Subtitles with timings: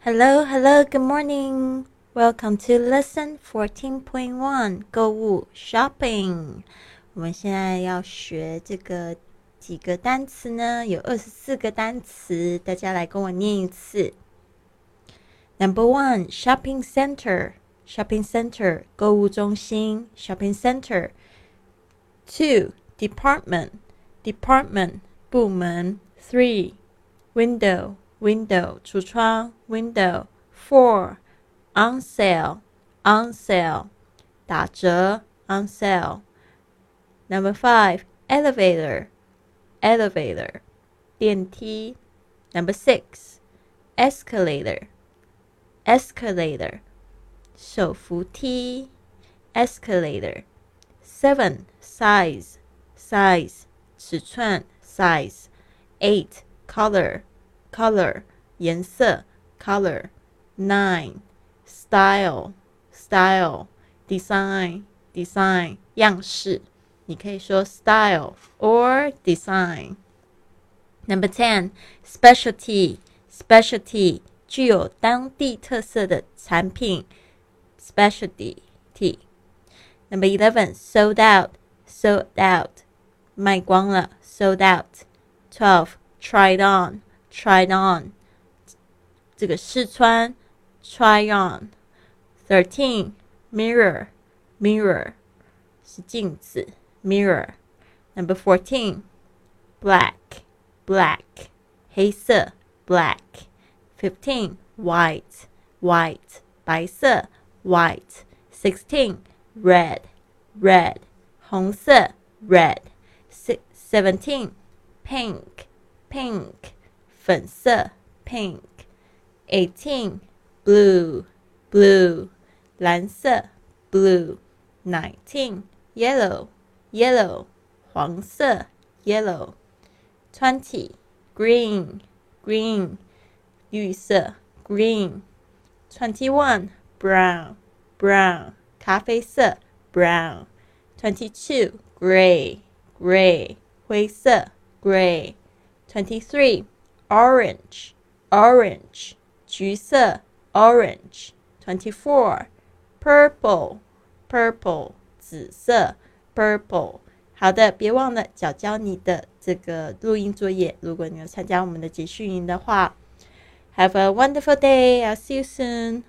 [0.00, 1.86] Hello, hello, good morning.
[2.14, 6.62] Welcome to lesson fourteen point one 购物 shopping。
[7.14, 9.16] 我们现在要学这个
[9.58, 10.86] 几个单词呢？
[10.86, 14.12] 有二十四个单词，大家来跟我念一次。
[15.58, 17.52] Number one, shopping center,
[17.86, 21.10] shopping center 购物中心 shopping center.
[22.26, 23.70] Two, department,
[24.22, 25.98] department 部门。
[26.28, 26.74] Three,
[27.34, 31.18] window window 橱窗 window four
[31.74, 32.62] on sale
[33.04, 33.88] on sale
[34.46, 36.22] 打折 on sale
[37.28, 39.08] number five elevator
[39.82, 40.60] elevator
[41.18, 41.96] 电梯
[42.52, 43.40] number six
[43.96, 44.88] escalator
[45.84, 46.80] escalator
[47.56, 48.90] 手扶梯
[49.54, 50.44] escalator
[51.02, 52.58] seven size
[52.96, 55.48] size 尺寸 size
[56.00, 57.22] eight color
[57.72, 58.22] color
[58.58, 59.24] 颜色
[59.60, 60.10] color
[60.56, 61.16] nine
[61.66, 62.52] style
[62.92, 63.66] style
[64.08, 66.62] design design 样式，
[67.06, 71.70] 你可以说 style or design。Number ten
[72.04, 72.98] specialty
[73.30, 77.04] specialty 具有当地特色的产品
[77.80, 81.50] specialty。Number eleven sold out
[81.88, 82.82] sold out
[83.34, 85.90] 卖光了 sold out。Twelve
[86.20, 88.12] tried on tried on
[89.36, 90.34] 这个试穿
[90.82, 91.70] try on
[92.48, 93.12] thirteen
[93.52, 94.08] mirror
[94.60, 95.12] mirror
[95.84, 96.68] 是镜子
[97.04, 97.50] mirror
[98.14, 99.02] number fourteen
[99.80, 100.42] black
[100.86, 101.48] black
[101.92, 102.52] 黑色
[102.86, 103.18] black
[103.98, 105.46] fifteen white
[105.80, 107.28] white 白色
[107.64, 109.18] white sixteen
[109.54, 110.00] red
[110.60, 110.96] red
[111.48, 112.12] 红色
[112.46, 112.78] red
[113.74, 114.50] seventeen
[115.04, 115.66] pink
[116.08, 116.72] pink
[117.20, 117.90] 粉色
[118.24, 120.20] pink。Eighteen
[120.64, 121.24] blue
[121.70, 122.28] blue
[122.78, 123.44] 蓝色
[123.90, 125.62] blue。Nineteen
[125.94, 126.48] yellow
[126.92, 127.46] yellow
[127.92, 128.66] 黄色
[129.04, 130.92] yellow。Twenty
[131.34, 132.00] green
[132.44, 132.98] green
[133.70, 134.34] 绿色
[134.64, 136.68] green。Twenty one
[137.00, 137.56] brown
[137.98, 139.58] brown 咖啡色
[139.92, 142.60] brown。Twenty two gray
[143.00, 143.56] gray
[143.88, 146.64] 灰色 gray。Twenty three
[147.11, 147.91] orange,
[148.29, 149.11] orange,
[149.45, 150.21] 橘色
[150.53, 151.31] orange.
[151.63, 152.47] Twenty four,
[152.99, 153.77] purple,
[154.27, 155.95] purple, 紫色
[156.33, 157.01] purple.
[157.35, 160.75] 好的，别忘了交交你的这个录音作业。
[160.79, 162.95] 如果你有参加我们的集训营的话
[163.75, 165.05] ，Have a wonderful day.
[165.05, 166.03] I'll see you soon.